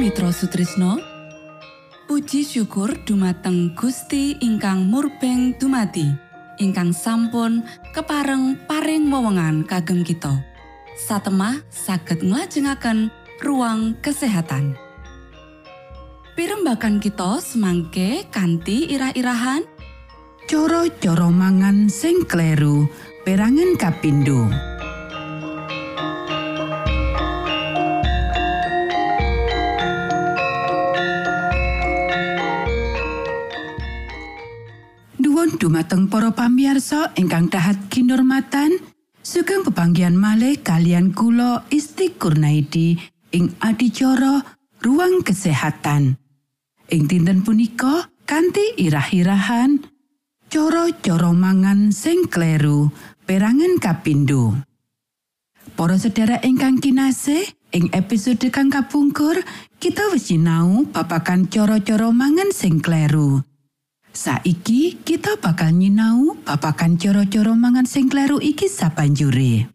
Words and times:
Mitra 0.00 0.32
Sutrisno 0.32 0.96
Puji 2.08 2.40
syukur 2.40 2.88
dumateng 3.04 3.76
Gusti 3.76 4.32
ingkang 4.40 4.88
murbeng 4.88 5.52
dumati 5.60 6.08
ingkang 6.56 6.96
sampun 6.96 7.60
kepareng 7.92 8.56
paring 8.64 9.12
wewenngan 9.12 9.68
kagem 9.68 10.00
kita. 10.00 10.40
Satemah 10.96 11.60
saged 11.68 12.24
nglajengaken 12.24 13.12
ruang 13.44 13.92
kesehatan. 14.00 14.72
Pirembakan 16.32 16.96
kita 16.96 17.36
semangke 17.44 18.24
kanthi 18.32 18.88
irah-irahan. 18.96 19.68
Coro-coro 20.48 21.28
mangan 21.28 21.92
sing 21.92 22.24
kleru 22.24 22.88
perangan 23.28 23.76
kapindo. 23.76 24.69
Dumateng 35.58 36.06
para 36.06 36.30
pamiarsa 36.30 37.10
ingkang 37.18 37.50
dahat 37.50 37.90
kinurmatan, 37.90 38.78
sugeng 39.18 39.66
pepanggihan 39.66 40.14
malih 40.14 40.60
kalian 40.62 41.10
kula 41.10 41.66
Isti 41.74 42.14
Kurnaidi 42.14 42.94
ing 43.34 43.58
adicara 43.58 44.44
ruang 44.78 45.26
kesehatan. 45.26 46.14
Ing 46.90 47.02
dinten 47.10 47.42
punika 47.42 48.06
kanthi 48.28 48.78
irah-irahan 48.78 49.82
coro-coro 50.46 51.34
mangan 51.34 51.90
sing 51.90 52.30
kleru 52.30 52.90
perangan 53.26 53.82
kapindo. 53.82 54.54
Para 55.74 55.96
sedherek 55.98 56.46
ingkang 56.46 56.78
kinasih, 56.78 57.46
ing 57.74 57.90
episode 57.94 58.42
kang 58.50 58.70
kapungkur 58.70 59.38
kita 59.82 60.10
wis 60.14 60.30
sinau 60.30 60.86
babagan 60.90 61.46
coro-coro 61.46 62.14
mangan 62.14 62.54
sing 62.54 62.78
kleru. 62.78 63.49
Saiki 64.10 64.98
kita 65.06 65.38
bakal 65.38 65.70
nyinau 65.70 66.34
babagan 66.42 66.98
coro-coro 66.98 67.54
mangan 67.54 67.86
sing 67.86 68.10
kleru 68.10 68.42
iki 68.42 68.66
sabanjure. 68.66 69.70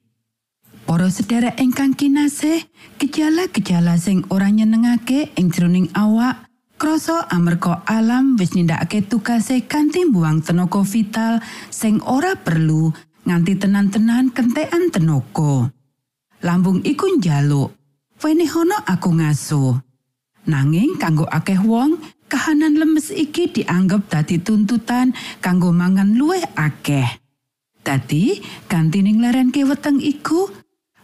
Para 0.84 1.08
sedherek 1.08 1.56
ingkang 1.58 1.96
kinasih, 1.96 2.68
gejala-gejala 3.00 3.96
sing 3.96 4.28
ora 4.28 4.52
nyenengake 4.52 5.32
ing 5.40 5.50
jroning 5.50 5.88
awak 5.96 6.46
krasa 6.76 7.26
amarga 7.32 7.82
alam 7.88 8.36
wis 8.36 8.54
nindakake 8.54 9.08
tugase 9.08 9.64
kanthi 9.64 10.04
mbuang 10.04 10.44
tenaga 10.44 10.84
vital 10.84 11.40
sing 11.72 12.04
ora 12.04 12.36
perlu 12.36 12.92
nganti 13.24 13.56
tenan-tenan 13.56 14.36
kentekan 14.36 14.92
tenaga. 14.92 15.72
Lambung 16.44 16.84
iku 16.84 17.08
njaluk, 17.18 17.72
"Wenehono 18.20 18.84
aku 18.84 19.10
ngaso." 19.16 19.80
Nanging 20.46 21.02
kanggo 21.02 21.26
akeh 21.26 21.58
wong, 21.58 21.98
kahanan 22.28 22.78
lemes 22.78 23.14
iki 23.14 23.50
dianggep 23.52 24.10
dadi 24.10 24.42
tuntutan 24.42 25.14
kanggo 25.42 25.70
mangan 25.72 26.18
luwih 26.18 26.44
akeh. 26.58 27.22
Dadi, 27.86 28.42
ganti 28.66 29.06
ning 29.06 29.22
lerenke 29.22 29.62
weteng 29.62 30.02
iku, 30.02 30.50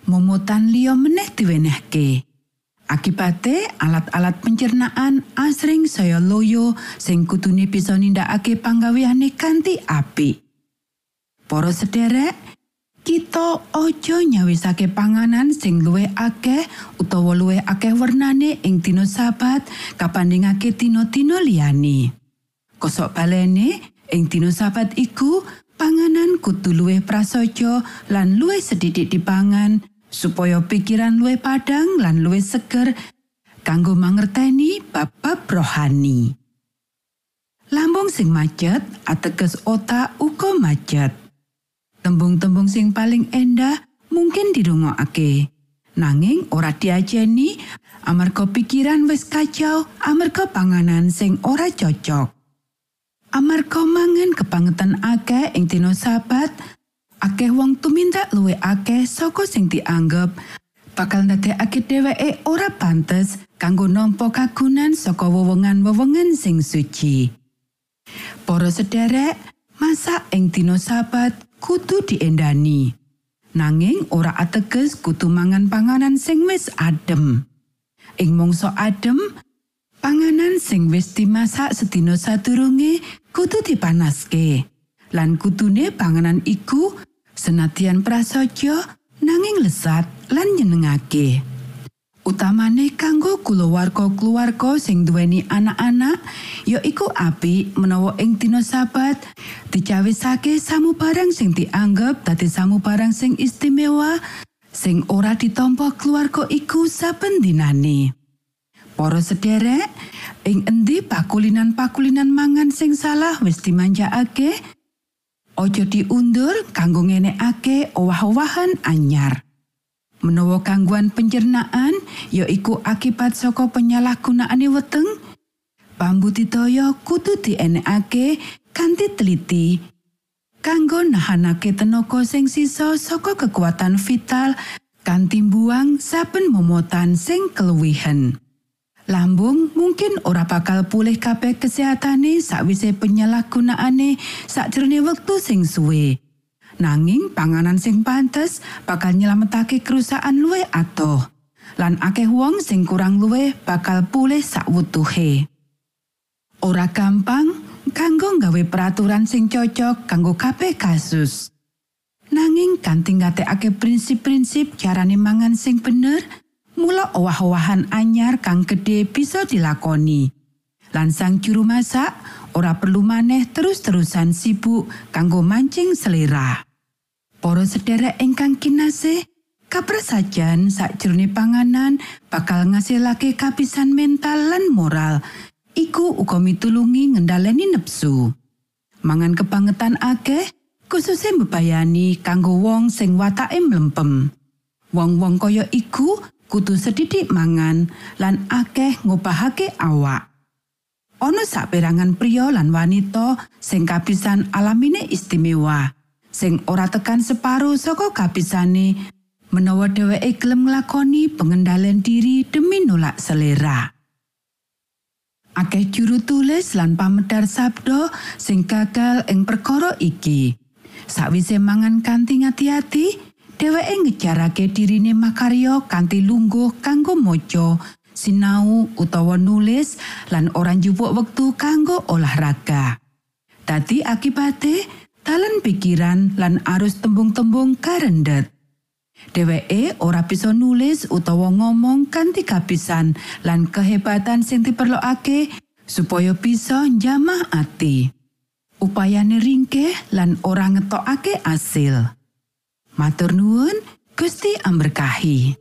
momotan 0.10 0.74
liya 0.74 0.98
meneh 0.98 1.30
diwenehke. 1.30 2.26
Akibate 2.90 3.72
alat-alat 3.80 4.42
pencernaan 4.44 5.24
asring 5.40 5.88
saya 5.88 6.20
loyo 6.20 6.76
sing 7.00 7.24
kutune 7.24 7.70
bisa 7.70 7.96
nindakake 7.96 8.60
panggaweane 8.60 9.32
kanthi 9.38 9.80
apik. 9.88 10.44
Para 11.48 11.72
sederek, 11.72 12.36
kita 13.02 13.58
ojo 13.74 14.16
nyawisake 14.22 14.86
panganan 14.94 15.50
sing 15.50 15.82
luwih 15.82 16.10
akeh 16.14 16.66
utawa 17.02 17.34
luwih 17.34 17.62
akeh 17.66 17.98
wernane 17.98 18.62
ing 18.62 18.78
dina 18.82 19.10
sabat 19.10 19.66
kapandhingake 19.98 20.78
dina-dina 20.78 21.42
liyane. 21.42 22.14
Kosok 22.78 23.18
balene 23.18 23.82
ing 24.14 24.30
dina 24.30 24.54
sabat 24.54 24.94
iku 25.02 25.42
panganan 25.82 26.38
kudu 26.38 26.78
luwih 26.78 27.02
prasaja 27.02 27.82
lan 28.14 28.38
luwih 28.38 28.62
sedidik 28.62 29.10
dipangan 29.10 29.82
supaya 30.14 30.62
pikiran 30.62 31.18
luwih 31.18 31.42
padang 31.42 31.98
lan 31.98 32.22
luwih 32.22 32.44
seger 32.44 32.94
kanggo 33.66 33.98
mangerteni 33.98 34.82
bab-bab 34.94 35.50
rohani. 35.50 36.38
Lambung 37.72 38.12
sing 38.12 38.28
macet 38.28 38.84
ateges 39.08 39.58
otak 39.64 40.14
uga 40.20 40.52
macet. 40.60 41.21
Tembung-tembung 42.02 42.66
sing 42.66 42.90
paling 42.90 43.30
endah 43.30 43.86
mungkin 44.10 44.50
dirungokake. 44.58 45.54
Nanging 46.02 46.50
ora 46.50 46.74
diajeni 46.74 47.62
amarga 48.10 48.50
pikiran 48.50 49.06
wis 49.06 49.22
kacau 49.30 49.86
amarga 50.02 50.50
panganan 50.50 51.14
sing 51.14 51.38
ora 51.46 51.70
cocok. 51.70 52.34
Amarga 53.32 53.82
mangan 53.86 54.34
kepangetan 54.34 54.98
akeh 55.06 55.54
ing 55.54 55.70
dina 55.70 55.94
sabat, 55.94 56.50
akeh 57.22 57.54
wong 57.54 57.78
tumindak 57.78 58.34
luwih 58.34 58.58
akeh 58.60 59.06
saka 59.06 59.46
sing 59.46 59.70
dianggep 59.70 60.34
bakal 60.98 61.24
ndadekake 61.24 61.86
dheweke 61.86 62.44
ora 62.50 62.68
pantes 62.74 63.40
kanggo 63.56 63.88
nampa 63.88 64.28
kagunan 64.34 64.98
saka 64.98 65.30
wewenngan-wewenngan 65.30 66.36
sing 66.36 66.60
suci. 66.60 67.32
Para 68.44 68.68
sederek, 68.74 69.40
masak 69.80 70.28
ing 70.36 70.52
dina 70.52 70.76
sabat 70.76 71.32
kudu 71.62 72.02
diendani. 72.02 72.98
Nanging 73.54 74.10
ora 74.10 74.34
ateges 74.34 74.98
kudu 74.98 75.30
mangan 75.30 75.70
panganan 75.70 76.18
sing 76.18 76.50
wis 76.50 76.74
adem. 76.82 77.46
Ing 78.18 78.34
mangsa 78.34 78.74
adem, 78.74 79.20
panganan 80.02 80.58
sing 80.58 80.90
wis 80.90 81.14
dimasak 81.14 81.78
sedina 81.78 82.18
sadurunge 82.18 83.00
kudu 83.30 83.62
dipanaske. 83.62 84.66
Lan 85.14 85.38
kudune 85.38 85.94
panganan 85.94 86.42
iku 86.48 86.96
senadyan 87.38 88.02
prasaja 88.02 88.98
nanging 89.22 89.62
lesat 89.62 90.08
lan 90.32 90.48
nyenengake. 90.58 91.51
Utamane 92.22 92.94
kanggo 92.94 93.42
kulawarga-kulawarga 93.42 94.78
sing 94.78 95.10
duweni 95.10 95.42
anak-anak, 95.50 96.22
ya 96.70 96.78
iku 96.86 97.10
apik 97.10 97.74
menawa 97.74 98.14
ing 98.22 98.38
dina 98.38 98.62
sabat 98.62 99.18
dicawisake 99.74 100.62
samubarang 100.62 101.34
sing 101.34 101.50
dianggep 101.50 102.22
dadi 102.22 102.46
samubarang 102.46 103.10
sing 103.10 103.34
istimewa 103.42 104.22
sing 104.70 105.02
ora 105.10 105.34
ditampa 105.34 105.98
keluarga 105.98 106.46
iku 106.46 106.86
saben 106.86 107.42
dinane. 107.42 108.14
Para 108.94 109.18
sederek, 109.18 109.90
ing 110.46 110.62
endi 110.70 111.02
pakulinan-pakulinan 111.02 112.30
mangan 112.30 112.70
sing 112.70 112.94
salah 112.94 113.42
wis 113.42 113.66
dimanjakake, 113.66 114.62
Ojo 115.60 115.84
diundur 115.84 116.54
kanggo 116.72 117.04
ngenekake 117.06 117.92
owah-owahan 117.94 118.82
anyar. 118.88 119.44
Menawa 120.22 120.62
gangguan 120.62 121.10
pencernaan 121.10 121.98
ya 122.30 122.46
iku 122.46 122.78
akibat 122.86 123.34
saka 123.34 123.66
penyalahgunaane 123.74 124.70
weteng, 124.70 125.06
pambudidaya 125.98 126.94
kudu 127.02 127.42
dienekake 127.42 128.38
kanthi 128.70 129.10
teliti. 129.18 129.82
Kanggo 130.62 131.02
nahanake 131.02 131.74
tenaga 131.74 132.22
sing 132.22 132.46
sisa 132.46 132.94
saka 133.02 133.34
kekuatan 133.34 133.98
vital 133.98 134.54
kanthi 135.02 135.42
buang 135.42 135.98
saben 135.98 136.54
momotan 136.54 137.18
sing 137.18 137.50
keluwihen. 137.58 138.38
Lambung 139.10 139.74
mungkin 139.74 140.22
ora 140.22 140.46
bakal 140.46 140.86
pulih 140.86 141.18
kabeh 141.18 141.58
kesehatane 141.58 142.46
sakwise 142.46 142.94
penyalahgunaane 142.94 144.22
sakjroning 144.46 145.02
wektu 145.02 145.42
sing 145.42 145.66
suwe. 145.66 146.22
Nanging 146.82 147.30
panganan 147.38 147.78
sing 147.78 148.02
pantes 148.02 148.58
bakal 148.90 149.14
nyelametake 149.14 149.86
kerusakan 149.86 150.42
luwih 150.42 150.66
atoh. 150.74 151.30
Lan 151.78 152.02
akeh 152.02 152.26
wong 152.26 152.58
sing 152.58 152.90
kurang 152.90 153.22
luwih 153.22 153.54
bakal 153.54 154.02
pulih 154.10 154.42
sakwutuhe. 154.42 155.46
Ora 156.66 156.90
gampang 156.90 157.54
kanggo 157.94 158.34
nggawe 158.34 158.66
peraturan 158.66 159.30
sing 159.30 159.46
cocok 159.46 160.10
kanggo 160.10 160.34
kabeh 160.34 160.74
kasus. 160.74 161.54
Nanging 162.34 162.82
kanthi 162.82 163.22
ngatekake 163.22 163.78
prinsip-prinsip 163.78 164.74
carane 164.74 165.22
mangan 165.22 165.54
sing 165.54 165.86
bener, 165.86 166.26
mula 166.74 167.14
owah-owahan 167.14 167.94
anyar 167.94 168.42
kang 168.42 168.66
gedhe 168.66 169.06
bisa 169.06 169.46
dilakoni. 169.46 170.34
Lan 170.98 171.14
sang 171.14 171.46
juru 171.46 171.62
masak 171.62 172.18
ora 172.58 172.74
perlu 172.82 173.06
maneh 173.06 173.46
terus-terusan 173.54 174.34
sibuk 174.34 174.90
kanggo 175.14 175.46
mancing 175.46 175.94
selera. 175.94 176.71
Para 177.42 177.66
sederek 177.66 178.22
ingkang 178.22 178.54
kinasih, 178.54 179.26
kaprasajan 179.66 180.70
sakjroning 180.70 181.34
panganan 181.34 181.98
bakal 182.30 182.70
ngasilake 182.70 183.34
kapisan 183.34 183.98
mental 183.98 184.38
lan 184.46 184.70
moral. 184.70 185.26
Iku 185.74 186.22
uga 186.22 186.38
mitulungi 186.38 187.18
ngendhaleni 187.18 187.74
nepsu. 187.74 188.30
Mangan 189.02 189.34
kebangetan 189.34 189.98
akeh, 189.98 190.54
khususnya 190.86 191.34
mbebayani 191.34 192.22
kanggo 192.22 192.62
wong 192.62 192.94
sing 192.94 193.18
watake 193.18 193.58
mlempem. 193.58 194.30
Wong-wong 194.94 195.42
kaya 195.42 195.66
iku 195.74 196.22
kudu 196.46 196.78
sedidik 196.78 197.34
mangan 197.34 197.90
lan 198.22 198.46
akeh 198.54 199.02
ngobahake 199.02 199.74
awak. 199.82 200.30
Ana 201.18 201.42
saperangan 201.42 202.14
pria 202.22 202.54
lan 202.54 202.70
wanita 202.70 203.50
sing 203.58 203.90
kapisan 203.90 204.46
alamine 204.54 205.10
istimewa, 205.10 205.90
sing 206.32 206.64
ora 206.66 206.88
tekan 206.88 207.20
separo 207.20 207.76
saka 207.76 208.16
kapisane 208.16 208.96
menawa 209.52 209.92
dheweke 209.92 210.40
gelem 210.40 210.66
nglakoni 210.66 211.28
pengendalian 211.28 212.00
diri 212.00 212.48
demi 212.48 212.88
nolak 212.88 213.20
selera. 213.20 213.92
Akeh 215.52 215.92
juru 215.92 216.24
tulis 216.24 216.80
lan 216.80 216.96
pamedar 216.96 217.44
sabdo 217.44 218.08
sing 218.40 218.64
gagal 218.64 219.28
ing 219.28 219.44
perkara 219.44 220.00
iki. 220.00 220.56
Sawise 221.12 221.60
mangan 221.60 222.00
kanthi 222.00 222.48
ngati-ati, 222.48 223.20
dheweke 223.60 223.96
ngejarake 224.08 224.72
dirine 224.72 225.12
makarya 225.12 225.84
kanthi 225.92 226.24
lungguh 226.24 226.80
kanggo 226.80 227.20
maca, 227.20 227.76
sinau 228.16 228.88
utawa 228.96 229.36
nulis 229.36 230.00
lan 230.32 230.48
ora 230.56 230.72
njupuk 230.72 231.12
wektu 231.12 231.52
kanggo 231.60 232.00
olahraga. 232.08 232.96
Dadi 233.68 234.00
akibate 234.08 234.88
talan 235.22 235.62
pikiran 235.62 236.36
lan 236.36 236.60
arus 236.66 237.00
tembung-tembung 237.00 237.78
karendet. 237.78 238.50
Dheweke 239.38 240.02
ora 240.02 240.26
bisa 240.26 240.50
nulis 240.50 241.06
utawa 241.14 241.54
ngomong 241.54 242.10
kanthi 242.10 242.42
kapisan 242.42 243.14
lan 243.46 243.70
kehebatan 243.70 244.42
sing 244.42 244.66
diperlokake 244.66 245.54
supaya 245.86 246.34
bisa 246.34 246.90
njamah 246.90 247.54
ati. 247.54 248.22
upayane 248.82 249.38
ringkeh 249.38 249.94
lan 250.10 250.42
ora 250.42 250.66
ngetokake 250.74 251.46
asil. 251.46 252.18
Matur 252.98 253.38
nuwun, 253.38 253.78
Gusti 254.18 254.52
amberkahi. 254.66 255.61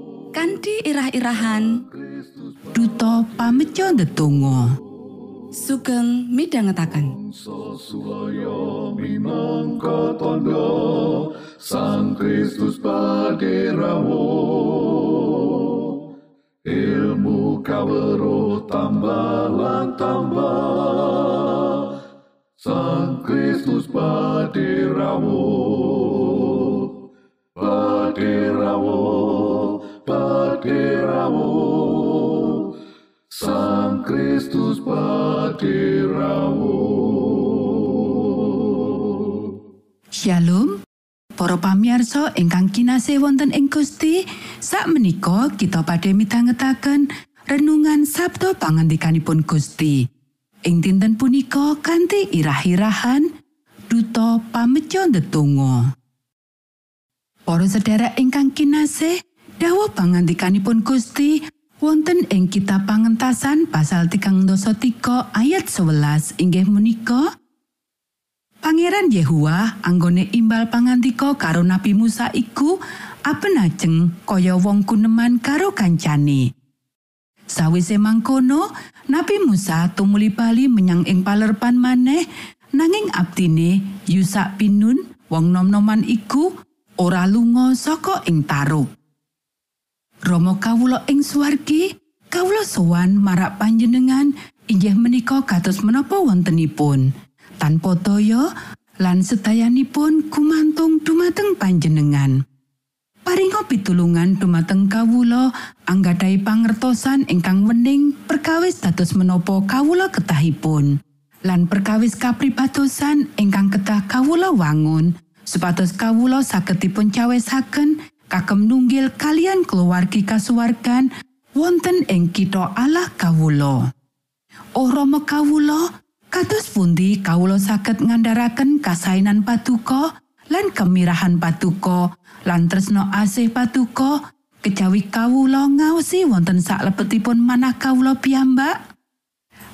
kanthi 0.31 0.79
irah-irahan 0.87 1.91
Duta 2.71 3.27
pameco 3.35 3.91
ndedonga. 3.91 4.79
sugeng 5.51 6.31
midhangetaken. 6.31 7.35
Sosuloyo 7.35 8.95
Sang 11.61 12.15
Kristus 12.15 12.79
paderamu 12.79 14.23
Ilmu 16.63 17.59
kawero 17.61 18.63
tambah 18.65 19.51
tambah 19.99 21.99
Sang 22.55 23.19
Kristus 23.27 23.85
paderamu 23.91 25.43
Shalom. 40.21 40.85
Para 41.33 41.57
pamirsa 41.57 42.29
ingkang 42.37 42.69
kinasih 42.69 43.17
wonten 43.17 43.49
ing 43.57 43.73
Gusti, 43.73 44.21
sakmenika 44.61 45.49
kita 45.57 45.81
badhe 45.81 46.13
midhangetaken 46.13 47.09
renungan 47.49 48.05
Sabda 48.05 48.53
pangandikanipun 48.53 49.41
Gusti. 49.41 50.05
Ing 50.61 50.77
dinten 50.77 51.17
punika 51.17 51.73
kanthi 51.81 52.29
irah-irahan 52.37 53.33
Duta 53.89 54.37
Pameco 54.53 55.09
Ndedonga. 55.09 55.97
Para 57.41 57.65
sedherek 57.65 58.13
ingkang 58.21 58.53
kinasih, 58.53 59.25
dawuh 59.57 59.89
pangandikanipun 59.89 60.85
Gusti 60.85 61.41
wonten 61.81 62.29
ing 62.29 62.45
kitab 62.45 62.85
pangentasan 62.85 63.65
pasal 63.73 64.05
3 64.05 64.37
ayat 65.33 65.65
11 65.65 66.37
inggih 66.37 66.69
menika 66.69 67.40
Pangeran 68.61 69.09
Yehua 69.09 69.81
anggone 69.81 70.29
imbal 70.37 70.69
pangantika 70.69 71.33
karo 71.33 71.65
Nabi 71.65 71.97
Musa 71.97 72.29
iku 72.29 72.77
apenajeng 73.25 74.21
kaya 74.21 74.53
wong 74.53 74.85
kuneman 74.85 75.41
karo 75.41 75.73
kancane. 75.73 76.53
Sawise 77.49 77.97
mangkono, 77.97 78.69
Nabi 79.09 79.41
Musa 79.49 79.89
tumuli 79.97 80.29
bali 80.29 80.69
menyang 80.69 81.09
ing 81.09 81.25
palerpan 81.25 81.73
maneh 81.73 82.29
nanging 82.69 83.09
abdine 83.17 83.81
Yusak 84.05 84.61
Pinun 84.61 85.09
wong 85.33 85.49
nom-noman 85.49 86.05
iku 86.05 86.53
ora 87.01 87.25
lunga 87.25 87.73
saka 87.73 88.21
ing 88.29 88.45
taruk. 88.45 88.93
Rama 90.21 90.61
kawula 90.61 91.01
ing 91.09 91.25
swargi, 91.25 91.97
kawula 92.29 92.61
sowan 92.61 93.17
marak 93.17 93.57
panjenengan 93.57 94.37
inggih 94.69 94.93
menika 94.93 95.41
kados 95.49 95.81
menapa 95.81 96.21
wontenipun. 96.21 97.30
Tanpa 97.61 97.93
daya 97.93 98.49
lan 98.97 99.21
sedayanipun 99.21 100.33
gumantung 100.33 100.97
dumateng 101.05 101.53
panjenengan. 101.61 102.41
Paringa 103.21 103.69
pitulungan 103.69 104.41
dumateng 104.41 104.89
kawula 104.89 105.53
anggadhahi 105.85 106.41
pangertosan 106.41 107.29
ingkang 107.29 107.69
wening 107.69 108.17
perkawis 108.25 108.81
dados 108.81 109.13
menapa 109.13 109.61
kawula 109.69 110.09
ketahipun. 110.09 110.97
Lan 111.45 111.69
perkawis 111.69 112.17
kapribatosan 112.17 113.29
ingkang 113.37 113.69
kedah 113.69 114.09
kawula 114.09 114.49
wangun 114.49 115.13
supados 115.45 115.93
kawula 115.93 116.41
saged 116.41 116.81
dipuncawesaken 116.81 118.01
kagem 118.25 118.65
nunggil 118.65 119.13
kalian 119.13 119.67
keluargi 119.67 120.25
kasuwargan 120.25 121.13
wonten 121.53 122.07
ing 122.07 122.33
kitha 122.33 122.73
Allah 122.73 123.11
kawula. 123.19 123.91
Oh 124.71 124.87
Rama 124.87 125.27
kawula, 125.27 125.99
kados 126.31 126.71
pundi 126.71 127.19
kawula 127.19 127.59
saged 127.59 127.99
ngandharaken 127.99 128.79
kasainan 128.79 129.43
patuko 129.43 130.15
lan 130.47 130.71
kemirahan 130.71 131.35
patuko 131.35 132.15
lan 132.47 132.71
tresno 132.71 133.11
asih 133.11 133.51
patuko 133.51 134.23
kejawi 134.63 135.11
kawula 135.11 135.67
ngaosi 135.67 136.23
wonten 136.23 136.63
saklebetipun 136.63 137.35
manah 137.35 137.75
kawula 137.75 138.15
piyambak? 138.15 138.95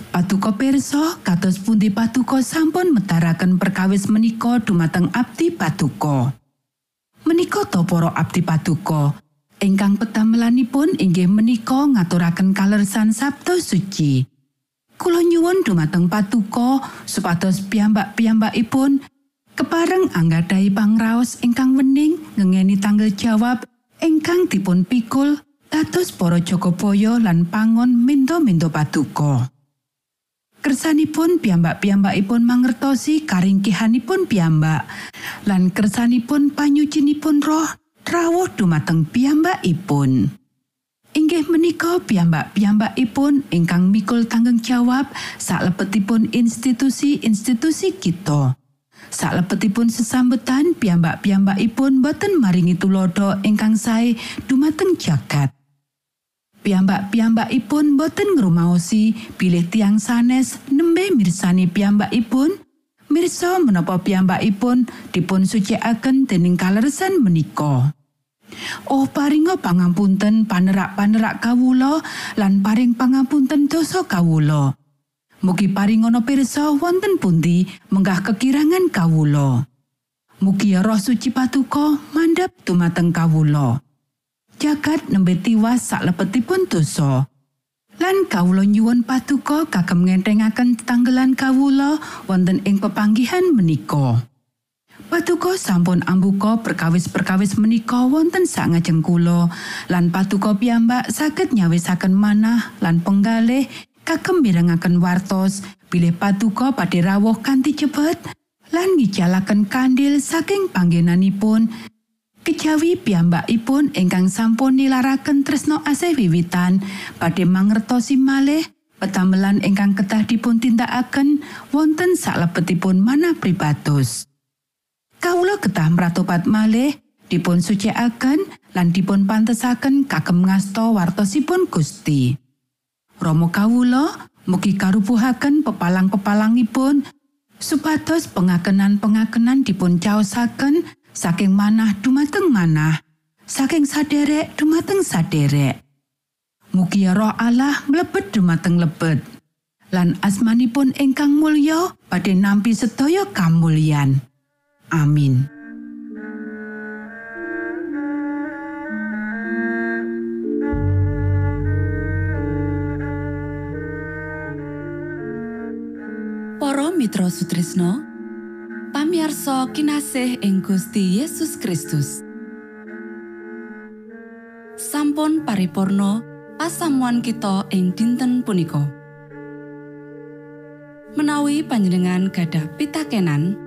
Patuko 0.09 0.57
pirsa 0.57 1.21
kados 1.21 1.61
pundi 1.61 1.93
patuko 1.93 2.41
sampun 2.41 2.89
metaraken 2.89 3.61
perkawis 3.61 4.09
menika 4.09 4.57
dumateng 4.57 5.13
abdi 5.13 5.53
patuko. 5.53 6.33
Menika 7.27 7.67
to 7.69 7.83
para 7.83 8.09
abdi 8.15 8.39
patuko, 8.41 9.13
ingkang 9.59 9.99
petamelanipun 9.99 10.95
inggih 10.95 11.27
menika 11.27 11.85
ngaturaken 11.85 12.55
kalersan 12.55 13.11
Sabtu 13.11 13.59
suci. 13.59 14.36
Kula 14.97 15.21
nyuwun 15.21 15.61
dumateng 15.61 16.09
patuko 16.09 16.81
supados 17.05 17.61
piyambak-piyambakipun 17.69 19.05
kepareng 19.53 20.09
anggadhahi 20.17 20.73
pangraos 20.73 21.37
ingkang 21.45 21.77
wening 21.77 22.17
ngengeni 22.33 22.81
tanggal 22.81 23.13
jawab 23.13 23.61
ingkang 24.01 24.49
dipun 24.49 24.89
pikul 24.89 25.37
dados 25.69 26.09
para 26.09 26.41
Jogobaya 26.41 27.21
lan 27.21 27.45
pangon 27.45 27.93
mindo-mindo 27.93 28.73
patuko. 28.73 29.45
Kersanipun 30.65 31.37
piyambak-piyambakipun 31.45 32.41
mangertosi 32.41 33.21
karingkihanipun 33.29 34.25
piyambak 34.25 34.89
lan 35.45 35.69
kersanipun 35.69 36.49
panyucinipun 36.57 37.45
roh 37.45 37.69
rawuh 38.01 38.49
dumateng 38.49 39.05
piyambakipun. 39.05 40.33
Inggih 41.15 41.47
menika 41.47 42.03
piyambak-piyambakipun 42.03 43.47
ingkang 43.53 43.93
mikul 43.93 44.27
tanggung 44.27 44.59
jawab 44.59 45.07
salebetipun 45.39 46.31
institusi-institusi 46.35 47.95
kita. 47.95 48.57
Salebetipun 49.07 49.87
sesambetan 49.87 50.75
piyambak-piyambakipun 50.75 52.03
boten 52.03 52.43
maringi 52.43 52.75
tulodo 52.75 53.39
ingkang 53.47 53.79
sae 53.79 54.19
dumateng 54.51 54.99
jagat. 54.99 55.55
Piyambak-piyambakipun 56.67 57.95
boten 57.95 58.35
ngrumaosi 58.35 59.15
bilih 59.39 59.63
tiang 59.71 60.03
sanes 60.03 60.59
nembe 60.67 61.15
mirsani 61.15 61.71
piyambakipun 61.71 62.59
mirsa 63.07 63.63
menapa 63.63 64.03
piyambakipun 64.03 64.91
dipun 65.15 65.47
sucikaken 65.47 66.27
dening 66.27 66.59
kaleresan 66.59 67.23
menika. 67.23 67.95
Oh 68.87 69.05
paringa 69.07 69.59
pangampunten 69.59 70.47
panerak-panerak 70.47 71.43
kawula 71.43 71.99
lan 72.39 72.63
paring 72.63 72.95
pangampunten 72.95 73.67
dosa 73.67 74.03
kawula. 74.07 74.75
Mugi 75.43 75.69
paringana 75.69 76.25
pirsa 76.25 76.73
wonten 76.73 77.21
pundi 77.21 77.69
menggah 77.93 78.25
kekirangan 78.25 78.89
kawula. 78.89 79.69
Mugi 80.41 80.73
roh 80.77 80.97
suci 80.97 81.29
patuko 81.29 81.97
mandap 82.13 82.53
dumateng 82.65 83.13
kawula. 83.13 83.81
Jagat 84.57 85.13
nembe 85.13 85.37
tiwas 85.37 85.93
saklebetipun 85.93 86.65
dosa. 86.65 87.29
Lan 87.97 88.29
kawula 88.29 88.61
nyuwun 88.65 89.01
patuko 89.05 89.65
kagem 89.69 90.05
ngentengaken 90.05 90.77
tetanggelan 90.77 91.33
kawula 91.33 91.97
wonten 92.29 92.61
ing 92.65 92.77
pepanggihan 92.77 93.53
menika. 93.53 94.25
Patuko 95.07 95.55
sampun 95.55 96.03
ambuka 96.03 96.59
perkawis-perkawis 96.59 97.55
menika 97.55 98.03
wonten 98.11 98.43
sangajeng 98.43 98.99
kula. 98.99 99.47
Lan 99.87 100.11
patuko 100.11 100.59
piyambak 100.59 101.07
saged 101.07 101.55
nyawisaken 101.55 102.11
manah 102.11 102.75
lan 102.83 102.99
penggalih 102.99 103.71
kagem 104.03 104.43
mirengaken 104.43 104.99
wartos. 104.99 105.63
Bilih 105.87 106.11
patuko 106.11 106.75
badhe 106.75 106.99
rawuh 106.99 107.39
kanthi 107.39 107.71
cepet 107.71 108.19
lan 108.75 108.99
ngijalaken 108.99 109.71
kandil 109.71 110.19
saking 110.19 110.67
panggenanipun. 110.75 111.71
Kejawi 112.43 112.99
piyambakipun 112.99 113.95
ingkang 113.95 114.27
sampun 114.27 114.75
nilaraken 114.75 115.47
tresno 115.47 115.87
asih 115.87 116.19
wiwitan 116.19 116.83
badhe 117.15 117.47
mangertosi 117.47 118.19
malih 118.19 118.67
petamelan 118.99 119.63
ingkang 119.63 119.95
ketah 119.95 120.27
dipun 120.27 120.59
tindakaken 120.59 121.39
wonten 121.71 122.19
salebetipun 122.19 122.99
manah 122.99 123.39
pribados. 123.39 124.26
Kawula 125.17 125.57
ketah 125.57 125.89
mratobat 125.89 126.45
malih 126.45 126.93
dipun 127.27 127.59
sucikaken 127.59 128.39
lan 128.77 128.93
dipun 128.93 129.25
pantesaken 129.25 130.05
kagem 130.05 130.45
ngasta 130.45 130.93
wartosipun 130.93 131.65
Gusti. 131.67 132.37
Romo 133.17 133.49
kawula 133.49 134.29
mugi 134.45 134.77
karupuhaken 134.77 135.65
pepalang-pepalangipun 135.65 137.01
supados 137.57 138.29
pengakenan-pengakenan 138.31 139.65
dipun 139.65 139.97
caosaken 139.97 140.85
saking 141.17 141.49
manah 141.49 141.97
dumateng 142.05 142.53
manah, 142.53 143.01
saking 143.49 143.89
saderek 143.89 144.53
dumateng 144.53 145.01
saderek. 145.01 145.81
Mugi 146.77 147.09
roh 147.09 147.33
Allah 147.41 147.81
mlebet 147.89 148.29
dumateng 148.29 148.77
lebet. 148.77 149.17
Lan 149.89 150.19
asmanipun 150.21 150.93
ingkang 150.99 151.33
mulya 151.33 151.95
badhe 152.11 152.37
nampi 152.37 152.75
sedaya 152.77 153.25
kamulyan. 153.33 154.21
Amin. 154.87 155.51
Para 166.55 166.87
Mitra 166.95 167.27
Sutrisno 167.27 167.99
pamiarsa 168.95 169.67
kinasih 169.75 170.39
ing 170.39 170.63
Gusti 170.63 171.19
Yesus 171.19 171.59
Kristus 171.59 172.23
sampun 174.79 175.43
paripurno 175.43 176.23
pasamuan 176.55 177.19
kita 177.19 177.67
ing 177.75 177.91
dinten 177.91 178.39
punika 178.39 178.87
menawi 181.19 181.59
panjenengan 181.59 182.31
gadah 182.31 182.71
pitakenan 182.79 183.66